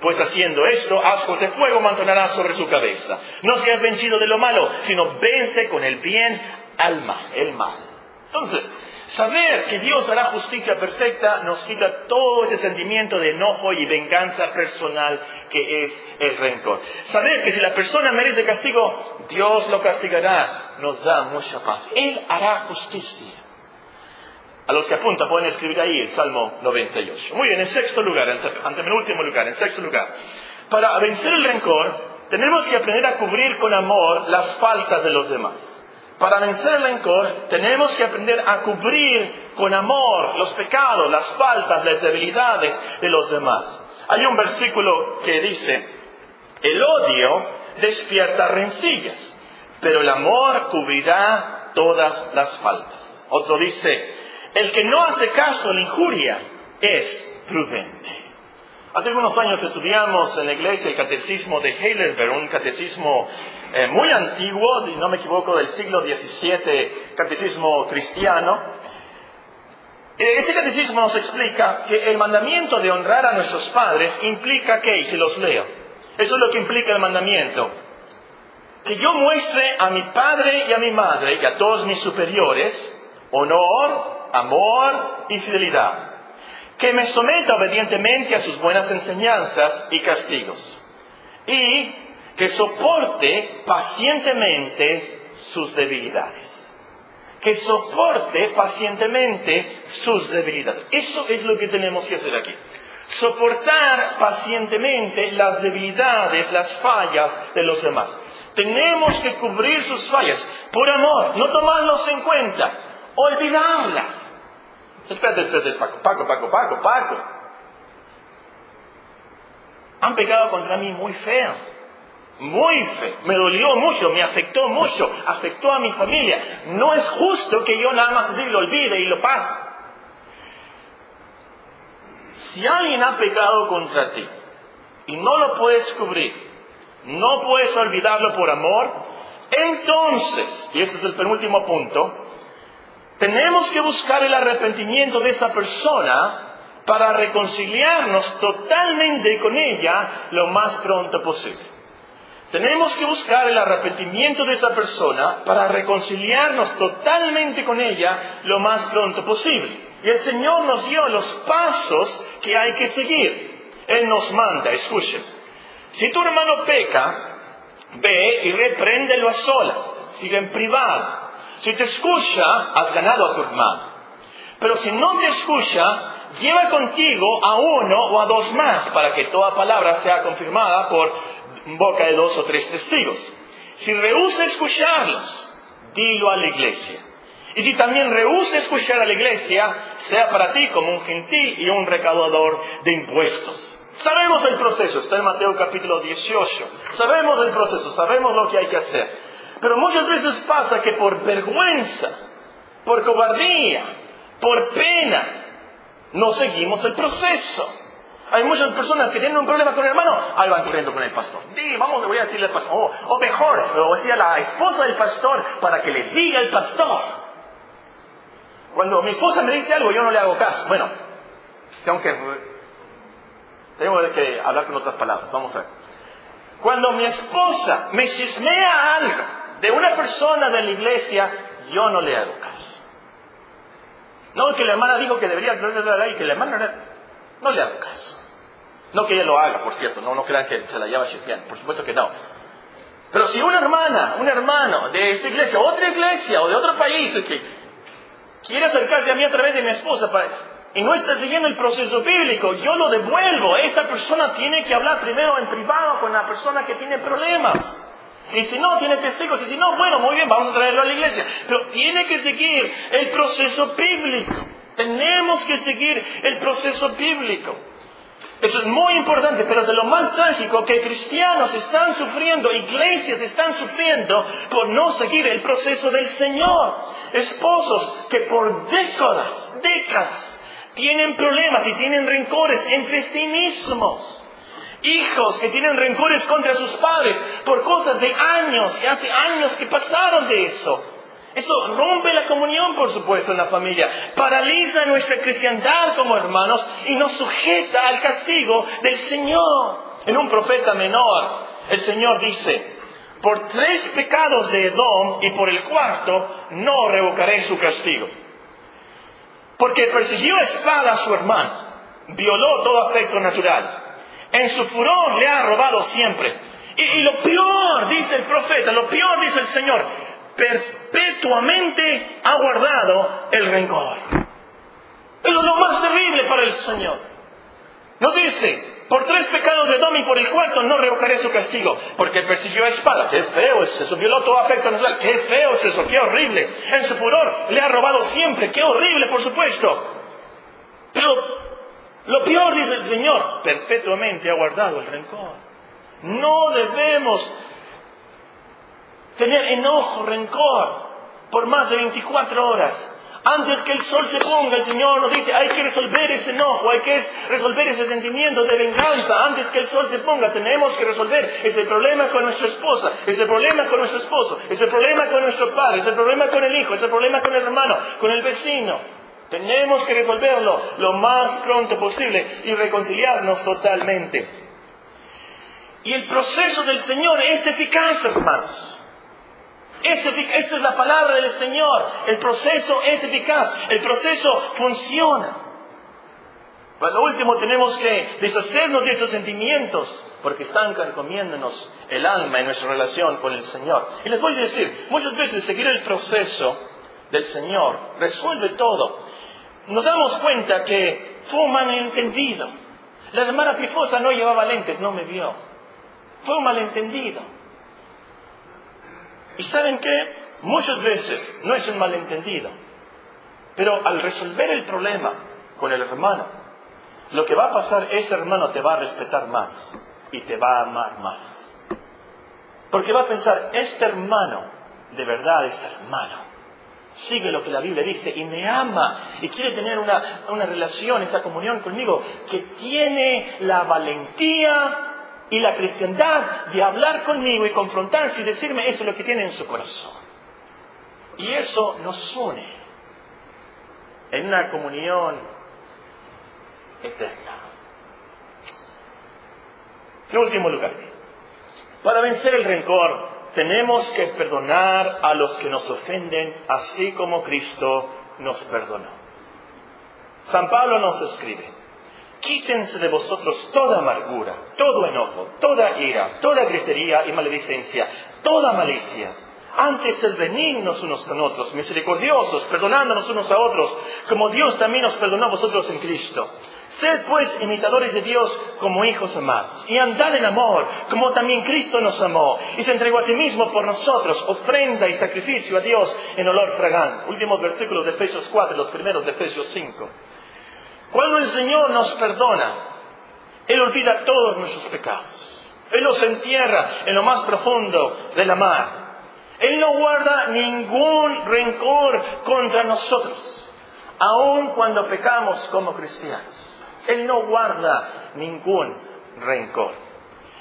[0.00, 3.18] pues haciendo esto, ascos de fuego mantonarás sobre su cabeza.
[3.42, 6.40] No seas vencido de lo malo, sino vence con el bien
[6.78, 7.78] al mal, el mal.
[8.26, 8.70] Entonces,
[9.08, 14.52] saber que Dios hará justicia perfecta nos quita todo ese sentimiento de enojo y venganza
[14.52, 16.80] personal que es el rencor.
[17.04, 21.90] Saber que si la persona merece castigo, Dios lo castigará, nos da mucha paz.
[21.94, 23.45] Él hará justicia.
[24.66, 27.36] A los que apuntan pueden escribir ahí el Salmo 98.
[27.36, 28.28] Muy bien, en sexto lugar,
[28.64, 30.08] ante, el último lugar, en sexto lugar.
[30.68, 35.30] Para vencer el rencor, tenemos que aprender a cubrir con amor las faltas de los
[35.30, 35.54] demás.
[36.18, 41.84] Para vencer el rencor, tenemos que aprender a cubrir con amor los pecados, las faltas,
[41.84, 44.04] las debilidades de los demás.
[44.08, 45.88] Hay un versículo que dice,
[46.62, 47.46] el odio
[47.80, 49.36] despierta rencillas,
[49.80, 53.26] pero el amor cubrirá todas las faltas.
[53.28, 54.15] Otro dice,
[54.56, 56.38] el que no hace caso a la injuria
[56.80, 58.08] es prudente.
[58.94, 63.28] Hace algunos años estudiamos en la iglesia el catecismo de Heidelberg, un catecismo
[63.74, 68.62] eh, muy antiguo, no me equivoco, del siglo XVII, catecismo cristiano.
[70.16, 75.04] Este catecismo nos explica que el mandamiento de honrar a nuestros padres implica que, y
[75.04, 75.66] se los leo,
[76.16, 77.70] eso es lo que implica el mandamiento,
[78.86, 82.94] que yo muestre a mi padre y a mi madre y a todos mis superiores
[83.30, 86.10] honor, amor y fidelidad,
[86.78, 90.82] que me someta obedientemente a sus buenas enseñanzas y castigos,
[91.46, 91.94] y
[92.36, 96.52] que soporte pacientemente sus debilidades.
[97.40, 100.86] Que soporte pacientemente sus debilidades.
[100.90, 102.52] Eso es lo que tenemos que hacer aquí.
[103.06, 108.20] Soportar pacientemente las debilidades, las fallas de los demás.
[108.54, 112.78] Tenemos que cubrir sus fallas por amor, no tomarlos en cuenta,
[113.14, 114.25] olvidarlas.
[115.08, 117.16] Espérate, espérate, Paco, Paco, Paco, Paco, Paco.
[120.00, 121.54] Han pecado contra mí muy feo.
[122.38, 123.16] Muy feo.
[123.24, 126.62] Me dolió mucho, me afectó mucho, afectó a mi familia.
[126.66, 129.50] No es justo que yo nada más lo olvide y lo pase.
[132.34, 134.28] Si alguien ha pecado contra ti
[135.06, 136.34] y no lo puedes cubrir,
[137.04, 138.90] no puedes olvidarlo por amor,
[139.50, 142.25] entonces, y este es el penúltimo punto,
[143.18, 146.42] tenemos que buscar el arrepentimiento de esa persona
[146.84, 151.64] para reconciliarnos totalmente con ella lo más pronto posible.
[152.52, 158.84] Tenemos que buscar el arrepentimiento de esa persona para reconciliarnos totalmente con ella lo más
[158.86, 159.86] pronto posible.
[160.04, 163.72] Y el Señor nos dio los pasos que hay que seguir.
[163.88, 165.22] Él nos manda, escuchen.
[165.92, 167.38] Si tu hermano peca,
[167.94, 171.25] ve y repréndelo a solas, sigue en privado
[171.66, 173.82] si te escucha, has ganado a tu hermano.
[174.60, 179.24] Pero si no te escucha, lleva contigo a uno o a dos más para que
[179.24, 181.12] toda palabra sea confirmada por
[181.76, 183.18] boca de dos o tres testigos.
[183.78, 185.48] Si rehúsa escucharlos,
[185.94, 187.00] dilo a la iglesia.
[187.56, 191.68] Y si también rehúsa escuchar a la iglesia, sea para ti como un gentil y
[191.68, 193.72] un recaudador de impuestos.
[193.96, 196.70] Sabemos el proceso, está en Mateo capítulo 18.
[196.90, 199.25] Sabemos el proceso, sabemos lo que hay que hacer.
[199.60, 202.08] Pero muchas veces pasa que por vergüenza,
[202.84, 203.84] por cobardía,
[204.40, 205.22] por pena,
[206.12, 207.82] no seguimos el proceso.
[208.32, 211.12] Hay muchas personas que tienen un problema con el hermano, ahí van corriendo con el
[211.12, 211.40] pastor.
[211.54, 212.90] Di, vamos, le voy a decirle al pastor.
[213.06, 216.40] O, mejor, le voy a decir a la esposa del pastor para que le diga
[216.40, 217.00] al pastor.
[218.74, 220.66] Cuando mi esposa me dice algo, yo no le hago caso.
[220.68, 220.88] Bueno,
[221.84, 222.14] tengo que,
[223.78, 225.30] tengo que hablar con otras palabras.
[225.32, 225.66] Vamos a ver.
[226.60, 231.30] Cuando mi esposa me chismea algo de una persona de la iglesia,
[231.70, 232.82] yo no le hago caso.
[234.34, 236.74] No, que la hermana dijo que debería y que la hermana
[237.40, 238.22] no le hago caso.
[238.92, 241.48] No que ella lo haga, por cierto, no, no crean que se la lleva chismeando,
[241.48, 242.10] por supuesto que no.
[243.12, 247.12] Pero si una hermana, un hermano de esta iglesia, otra iglesia o de otro país
[247.12, 247.40] que
[248.46, 250.10] quiere acercarse a mí a través de mi esposa
[250.74, 253.56] y no está siguiendo el proceso bíblico, yo lo devuelvo.
[253.56, 257.85] Esta persona tiene que hablar primero en privado con la persona que tiene problemas.
[258.34, 259.42] Y si no, tiene testigos.
[259.42, 261.24] Y si no, bueno, muy bien, vamos a traerlo a la iglesia.
[261.46, 264.34] Pero tiene que seguir el proceso bíblico.
[264.74, 267.56] Tenemos que seguir el proceso bíblico.
[268.40, 273.54] Eso es muy importante, pero de lo más trágico que cristianos están sufriendo, iglesias están
[273.54, 276.76] sufriendo por no seguir el proceso del Señor.
[277.14, 280.40] Esposos que por décadas, décadas,
[280.74, 284.25] tienen problemas y tienen rencores entre sí mismos.
[284.86, 289.66] Hijos que tienen rencores contra sus padres por cosas de años, que hace años que
[289.66, 290.84] pasaron de eso.
[291.34, 294.12] Eso rompe la comunión, por supuesto, en la familia.
[294.16, 299.84] Paraliza nuestra cristiandad como hermanos y nos sujeta al castigo del Señor.
[300.06, 302.76] En un profeta menor, el Señor dice,
[303.20, 308.08] por tres pecados de Edom y por el cuarto no revocaré su castigo.
[309.58, 311.50] Porque persiguió espada a su hermano,
[312.08, 313.85] violó todo afecto natural.
[314.36, 316.34] En su furor le ha robado siempre.
[316.76, 319.82] Y, lo peor, dice el profeta, lo peor, dice el Señor,
[320.36, 323.96] perpetuamente ha guardado el rencor.
[325.24, 326.98] Es lo más terrible para el Señor.
[327.98, 332.20] Nos dice, por tres pecados de Domi, por el cuarto no revocaré su castigo, porque
[332.20, 333.08] persiguió a espada.
[333.08, 334.98] Qué feo es eso, violó todo afecto natural.
[334.98, 336.46] Qué feo es eso, qué horrible.
[336.72, 339.94] En su furor le ha robado siempre, qué horrible, por supuesto.
[340.92, 341.45] Pero
[342.06, 345.32] lo peor, dice el Señor, perpetuamente ha guardado el rencor.
[346.02, 347.30] No debemos
[349.18, 350.86] tener enojo, rencor,
[351.30, 352.92] por más de 24 horas.
[353.24, 356.70] Antes que el sol se ponga, el Señor nos dice, hay que resolver ese enojo,
[356.70, 359.24] hay que resolver ese sentimiento de venganza.
[359.24, 363.26] Antes que el sol se ponga, tenemos que resolver ese problema con nuestra esposa, ese
[363.26, 366.86] problema con nuestro esposo, ese problema con nuestro padre, ese problema con el hijo, ese
[366.86, 368.78] problema con el hermano, con el vecino.
[369.30, 374.28] Tenemos que resolverlo lo más pronto posible y reconciliarnos totalmente.
[375.84, 378.72] Y el proceso del Señor es eficaz, hermanos.
[379.82, 381.86] Esta es la palabra del Señor.
[382.06, 383.68] El proceso es eficaz.
[383.70, 385.36] El proceso funciona.
[386.78, 392.46] Para lo último tenemos que deshacernos de esos sentimientos porque están carcomiéndonos el alma en
[392.46, 393.88] nuestra relación con el Señor.
[394.04, 396.58] Y les voy a decir, muchas veces seguir el proceso
[397.10, 399.05] del Señor resuelve todo.
[399.68, 402.48] Nos damos cuenta que fue un malentendido.
[403.12, 405.32] La hermana Pifosa no llevaba lentes, no me vio.
[406.24, 407.20] Fue un malentendido.
[409.38, 410.26] Y saben qué?
[410.42, 412.50] Muchas veces no es un malentendido,
[413.54, 415.12] pero al resolver el problema
[415.56, 416.26] con el hermano,
[417.10, 419.74] lo que va a pasar, ese hermano te va a respetar más
[420.12, 421.54] y te va a amar más.
[422.70, 424.44] Porque va a pensar, este hermano
[424.92, 426.25] de verdad es hermano.
[426.96, 431.02] Sigue lo que la Biblia dice y me ama y quiere tener una, una relación,
[431.02, 434.94] esa comunión conmigo, que tiene la valentía
[435.28, 439.24] y la cristiandad de hablar conmigo y confrontarse y decirme eso es lo que tiene
[439.24, 439.92] en su corazón.
[441.18, 442.46] Y eso nos une
[444.12, 445.20] en una comunión
[446.82, 447.32] eterna.
[450.08, 450.72] En último lugar,
[451.82, 457.86] para vencer el rencor tenemos que perdonar a los que nos ofenden así como Cristo
[458.18, 458.88] nos perdonó.
[460.24, 461.46] San Pablo nos escribe,
[462.20, 467.86] Quítense de vosotros toda amargura, todo enojo, toda ira, toda gritería y maledicencia,
[468.22, 469.14] toda malicia.
[469.54, 473.76] Antes el benignos unos con otros, misericordiosos, perdonándonos unos a otros,
[474.08, 476.26] como Dios también nos perdonó a vosotros en Cristo.
[476.78, 481.80] Sed pues imitadores de Dios como hijos amados, y andad en amor, como también Cristo
[481.80, 485.98] nos amó, y se entregó a sí mismo por nosotros, ofrenda y sacrificio a Dios
[486.16, 487.08] en olor fragante.
[487.08, 489.88] Últimos versículos de Efesios 4, los primeros de Efesios 5.
[490.92, 492.54] Cuando el Señor nos perdona,
[493.46, 495.26] Él olvida todos nuestros pecados.
[495.70, 498.86] Él los entierra en lo más profundo de la mar.
[499.38, 503.50] Él no guarda ningún rencor contra nosotros,
[503.98, 506.35] aun cuando pecamos como cristianos.
[506.88, 508.74] Él no guarda ningún
[509.18, 509.72] rencor.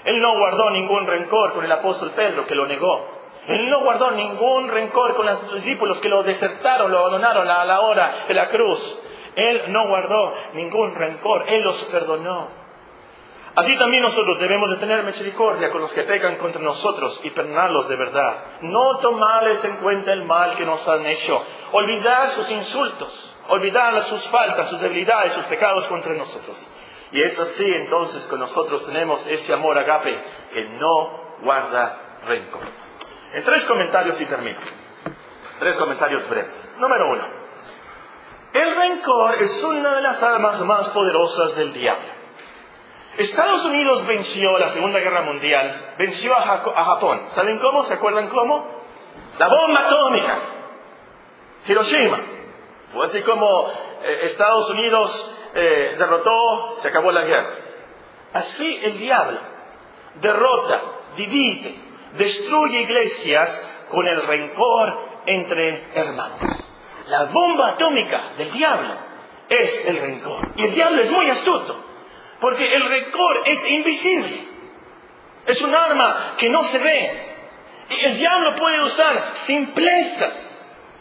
[0.04, 3.16] Él no guardó ningún rencor con el apóstol Pedro, que lo negó.
[3.48, 7.82] Él no guardó ningún rencor con los discípulos que lo desertaron, lo abandonaron a la
[7.82, 9.02] hora de la cruz.
[9.36, 12.66] Él no guardó ningún rencor, Él los perdonó.
[13.56, 17.88] Así también nosotros debemos de tener misericordia con los que pecan contra nosotros y perdonarlos
[17.88, 18.36] de verdad.
[18.62, 21.42] No tomarles en cuenta el mal que nos han hecho.
[21.72, 26.68] Olvidar sus insultos, olvidar sus faltas, sus debilidades, sus pecados contra nosotros.
[27.12, 30.20] Y es así entonces que nosotros tenemos ese amor agape
[30.54, 32.64] que no guarda rencor.
[33.34, 34.60] En tres comentarios y termino.
[35.60, 36.70] Tres comentarios breves.
[36.78, 37.24] Número uno.
[38.54, 42.16] El rencor es una de las armas más poderosas del diablo.
[43.18, 47.22] Estados Unidos venció la Segunda Guerra Mundial, venció a, Japón.
[47.30, 47.84] ¿Saben cómo?
[47.84, 48.66] ¿Se acuerdan cómo?
[49.40, 50.38] La bomba atómica.
[51.68, 52.35] Hiroshima.
[53.04, 53.72] Así como
[54.04, 57.50] eh, Estados Unidos eh, derrotó, se acabó la guerra.
[58.34, 59.56] Así el diablo
[60.22, 60.82] derrota,
[61.16, 61.76] divide,
[62.18, 66.42] destruye iglesias con el rencor entre hermanos.
[67.08, 68.94] La bomba atómica del diablo
[69.50, 70.52] es el rencor.
[70.56, 71.84] Y el diablo es muy astuto.
[72.40, 74.48] Porque el rencor es invisible.
[75.46, 77.36] Es un arma que no se ve.
[77.90, 80.45] Y el diablo puede usar simplezas.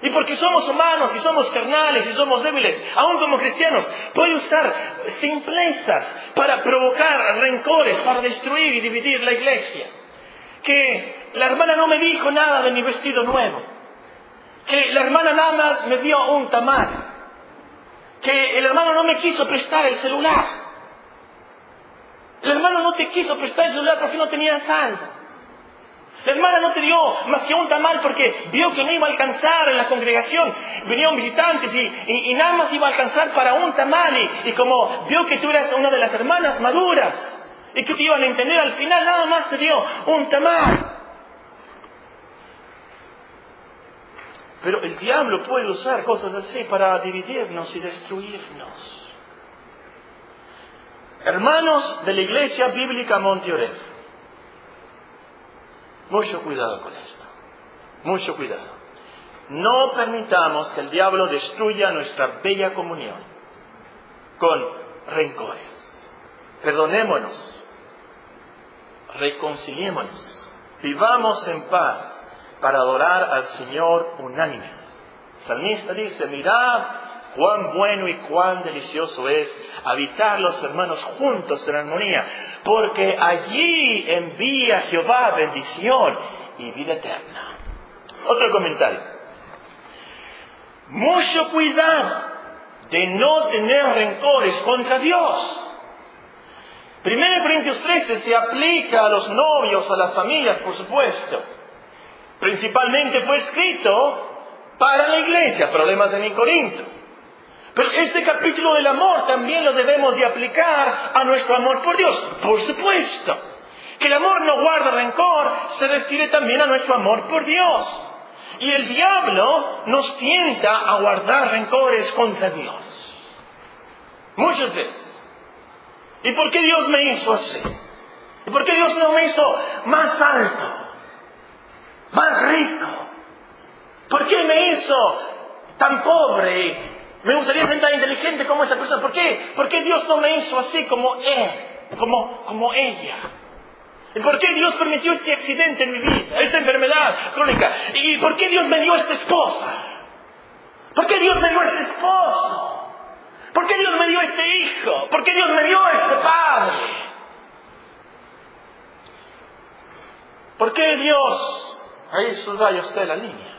[0.04, 4.74] Y porque somos humanos y somos carnales y somos débiles, aún como cristianos, puede usar
[5.12, 9.86] simplezas para provocar rencores, para destruir y dividir la iglesia.
[10.62, 13.62] Que la hermana no me dijo nada de mi vestido nuevo.
[14.66, 16.88] Que la hermana nada me dio un tamal.
[18.20, 20.44] Que el hermano no me quiso prestar el celular.
[22.42, 25.23] El hermano no te quiso prestar el celular porque no tenía saldo.
[26.24, 29.10] La hermana no te dio más que un tamal porque vio que no iba a
[29.10, 30.54] alcanzar en la congregación.
[30.86, 34.30] Venían visitantes y, nada más iba a alcanzar para un tamal.
[34.44, 37.40] Y, como vio que tú eras una de las hermanas maduras
[37.74, 40.92] y que te iban a entender al final, nada más te dio un tamal.
[44.62, 49.02] Pero el diablo puede usar cosas así para dividirnos y destruirnos.
[51.22, 53.52] Hermanos de la Iglesia Bíblica Monte
[56.14, 57.24] mucho cuidado con esto,
[58.04, 58.72] mucho cuidado.
[59.48, 63.16] No permitamos que el diablo destruya nuestra bella comunión
[64.38, 64.64] con
[65.08, 66.08] rencores.
[66.62, 67.64] Perdonémonos,
[69.16, 72.26] reconciliémonos, vivamos en paz
[72.60, 74.72] para adorar al Señor unánimes.
[75.40, 77.03] Salmista dice, mirad
[77.36, 79.48] cuán bueno y cuán delicioso es
[79.84, 82.24] habitar los hermanos juntos en armonía,
[82.64, 86.18] porque allí envía Jehová bendición
[86.58, 87.58] y vida eterna.
[88.26, 89.00] Otro comentario.
[90.88, 92.34] Mucho cuidado
[92.90, 95.60] de no tener rencores contra Dios.
[97.04, 101.42] 1 Corintios 13 se aplica a los novios, a las familias, por supuesto.
[102.40, 104.30] Principalmente fue escrito
[104.78, 106.82] para la iglesia, problemas en Corinto.
[107.74, 112.16] Pero este capítulo del amor también lo debemos de aplicar a nuestro amor por Dios.
[112.42, 113.36] Por supuesto.
[113.98, 118.10] Que el amor no guarda rencor se refiere también a nuestro amor por Dios.
[118.60, 123.12] Y el diablo nos tienta a guardar rencores contra Dios.
[124.36, 125.24] Muchas veces.
[126.22, 127.60] ¿Y por qué Dios me hizo así?
[128.46, 130.64] ¿Y por qué Dios no me hizo más alto?
[132.12, 132.86] Más rico?
[134.08, 135.22] ¿Por qué me hizo
[135.76, 136.93] tan pobre
[137.24, 139.00] me gustaría ser inteligente como esa persona.
[139.00, 139.52] ¿Por qué?
[139.56, 141.50] ¿Por qué Dios no me hizo así como él,
[141.98, 143.16] como, como ella?
[144.14, 147.70] ¿Y por qué Dios permitió este accidente en mi vida, esta enfermedad crónica?
[147.94, 149.84] ¿Y por qué Dios me dio esta esposa?
[150.94, 152.92] ¿Por qué Dios me dio este esposo?
[153.54, 155.08] ¿Por qué Dios me dio este hijo?
[155.08, 157.04] ¿Por qué Dios me dio este padre?
[160.58, 161.80] ¿Por qué Dios?
[162.12, 163.54] Ahí subraya usted la línea.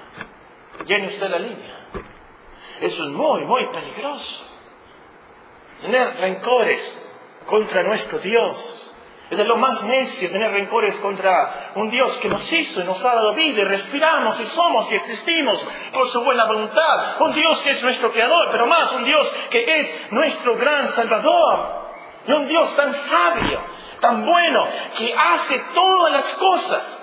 [0.86, 1.85] Llene usted la línea.
[2.81, 4.43] Eso es muy, muy peligroso.
[5.81, 7.01] Tener rencores
[7.45, 8.81] contra nuestro Dios.
[9.29, 13.04] Es de lo más necio tener rencores contra un Dios que nos hizo y nos
[13.04, 17.21] ha dado vida y respiramos y somos y existimos por su buena voluntad.
[17.21, 21.85] Un Dios que es nuestro creador, pero más un Dios que es nuestro gran Salvador.
[22.27, 23.62] Y un Dios tan sabio,
[24.00, 26.94] tan bueno, que hace todas las cosas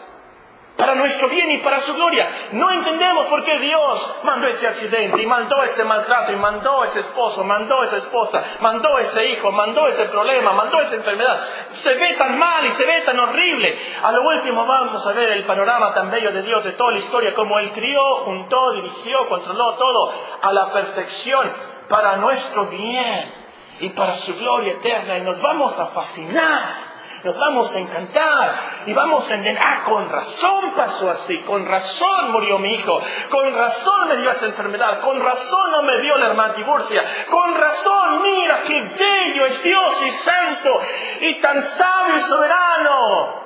[0.76, 2.28] para nuestro bien y para su gloria.
[2.52, 7.00] No entendemos por qué Dios mandó ese accidente y mandó ese maltrato y mandó ese
[7.00, 11.40] esposo, mandó esa esposa, mandó ese hijo, mandó ese problema, mandó esa enfermedad.
[11.72, 13.78] Se ve tan mal y se ve tan horrible.
[14.02, 16.98] A lo último vamos a ver el panorama tan bello de Dios, de toda la
[16.98, 20.12] historia, como Él crió, juntó, dirigió, controló todo
[20.42, 21.52] a la perfección
[21.88, 23.34] para nuestro bien
[23.80, 25.18] y para su gloria eterna.
[25.18, 26.91] Y nos vamos a fascinar
[27.24, 28.54] nos vamos a encantar
[28.86, 33.00] y vamos a entender, ah, con razón pasó así, con razón murió mi hijo,
[33.30, 37.54] con razón me dio esa enfermedad, con razón no me dio la hermana divorcia, con
[37.54, 40.80] razón, mira qué bello es Dios y santo
[41.20, 43.42] y tan sabio y soberano.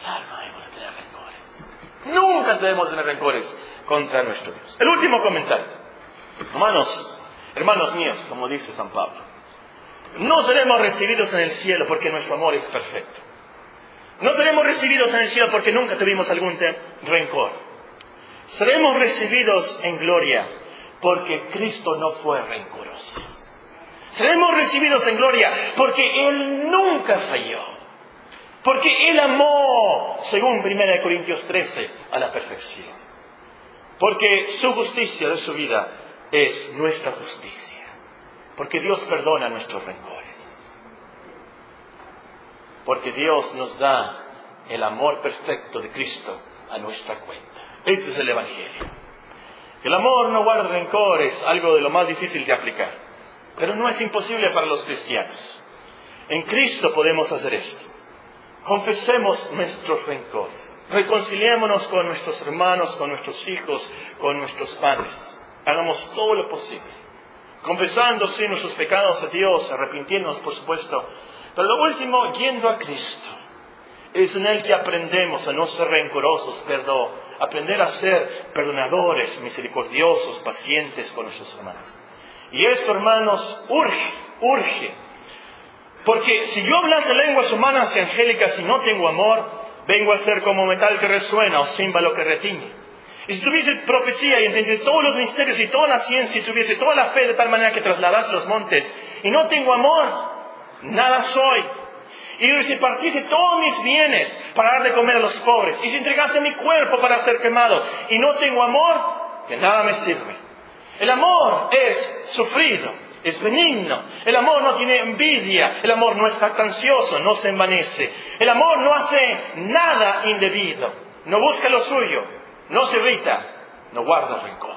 [0.00, 1.58] Claro, no debemos tener rencores.
[2.06, 4.76] Nunca debemos tener rencores contra nuestro Dios.
[4.80, 5.80] El último comentario.
[6.52, 7.18] Hermanos,
[7.54, 9.29] hermanos míos, como dice San Pablo.
[10.18, 13.20] No seremos recibidos en el cielo porque nuestro amor es perfecto.
[14.20, 16.58] No seremos recibidos en el cielo porque nunca tuvimos algún
[17.02, 17.52] rencor.
[18.48, 20.46] Seremos recibidos en gloria
[21.00, 23.22] porque Cristo no fue rencoroso.
[24.12, 27.60] Seremos recibidos en gloria porque Él nunca falló.
[28.62, 32.88] Porque Él amó, según 1 Corintios 13, a la perfección.
[33.98, 35.88] Porque su justicia de su vida
[36.30, 37.69] es nuestra justicia.
[38.60, 40.58] Porque Dios perdona nuestros rencores.
[42.84, 46.38] Porque Dios nos da el amor perfecto de Cristo
[46.68, 47.80] a nuestra cuenta.
[47.86, 48.84] Ese es el Evangelio.
[49.82, 52.92] El amor no guarda rencores, algo de lo más difícil de aplicar.
[53.56, 55.62] Pero no es imposible para los cristianos.
[56.28, 57.86] En Cristo podemos hacer esto.
[58.64, 60.84] Confesemos nuestros rencores.
[60.90, 63.90] Reconciliémonos con nuestros hermanos, con nuestros hijos,
[64.20, 65.18] con nuestros padres.
[65.64, 66.99] Hagamos todo lo posible
[67.62, 71.08] confesando nuestros pecados a Dios, arrepintiéndonos, por supuesto.
[71.54, 73.28] Pero lo último, yendo a Cristo.
[74.12, 80.40] Es en Él que aprendemos a no ser rencorosos, perdón, aprender a ser perdonadores, misericordiosos,
[80.40, 81.82] pacientes con nuestros hermanos.
[82.50, 84.94] Y esto, hermanos, urge, urge.
[86.04, 89.48] Porque si yo hablase lenguas humanas y angélicas y no tengo amor,
[89.86, 92.79] vengo a ser como metal que resuena o címbalo que retiñe.
[93.30, 96.74] Y si tuviese profecía y entendiese todos los misterios y toda la ciencia y tuviese
[96.74, 100.04] toda la fe de tal manera que trasladase los montes y no tengo amor,
[100.82, 101.64] nada soy.
[102.40, 105.98] Y si partiese todos mis bienes para dar de comer a los pobres y si
[105.98, 108.96] entregase mi cuerpo para ser quemado y no tengo amor,
[109.46, 110.34] que nada me sirve.
[110.98, 114.02] El amor es sufrido, es benigno.
[114.24, 115.78] El amor no tiene envidia.
[115.84, 118.12] El amor no es jactancioso, no se envanece.
[118.40, 121.10] El amor no hace nada indebido.
[121.26, 122.39] No busca lo suyo,
[122.70, 123.46] no se irrita,
[123.92, 124.76] no guarda rencor.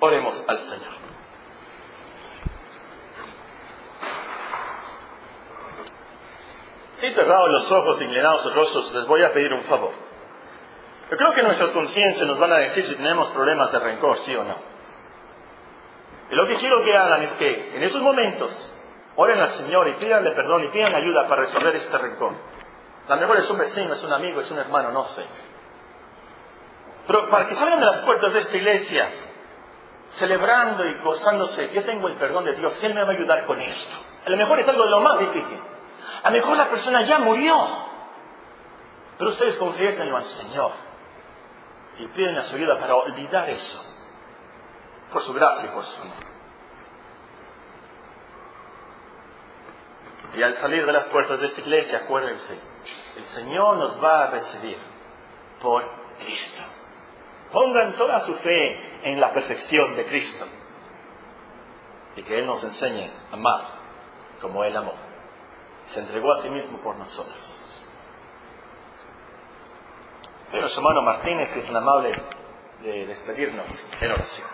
[0.00, 0.94] Oremos al Señor.
[6.94, 9.92] Si cerrados los ojos, inclinados los rostros, les voy a pedir un favor.
[11.10, 14.34] Yo creo que nuestras conciencias nos van a decir si tenemos problemas de rencor, sí
[14.36, 14.56] o no.
[16.30, 18.74] Y lo que quiero que hagan es que en esos momentos
[19.16, 22.32] oren al Señor y pídanle perdón y pidan ayuda para resolver este rencor.
[23.08, 25.24] A lo mejor es un vecino, es un amigo, es un hermano, no sé.
[27.06, 29.10] Pero para que salgan de las puertas de esta iglesia,
[30.12, 33.60] celebrando y gozándose, yo tengo el perdón de Dios, Él me va a ayudar con
[33.60, 33.96] esto.
[34.26, 35.60] A lo mejor es algo de lo más difícil.
[36.22, 37.54] A lo mejor la persona ya murió.
[39.18, 40.72] Pero ustedes confiésenlo al Señor
[41.98, 43.82] y piden su ayuda para olvidar eso.
[45.12, 46.34] Por su gracia y por su amor.
[50.34, 52.58] Y al salir de las puertas de esta iglesia, acuérdense,
[53.16, 54.78] el Señor nos va a recibir
[55.60, 55.84] por
[56.18, 56.62] Cristo.
[57.54, 60.44] Pongan toda su fe en la perfección de Cristo
[62.16, 63.60] y que Él nos enseñe a amar
[64.40, 64.92] como Él amó.
[65.86, 67.60] Se entregó a sí mismo por nosotros.
[70.50, 72.12] Pero hermano Martínez es tan amable
[72.82, 74.53] de despedirnos en oración.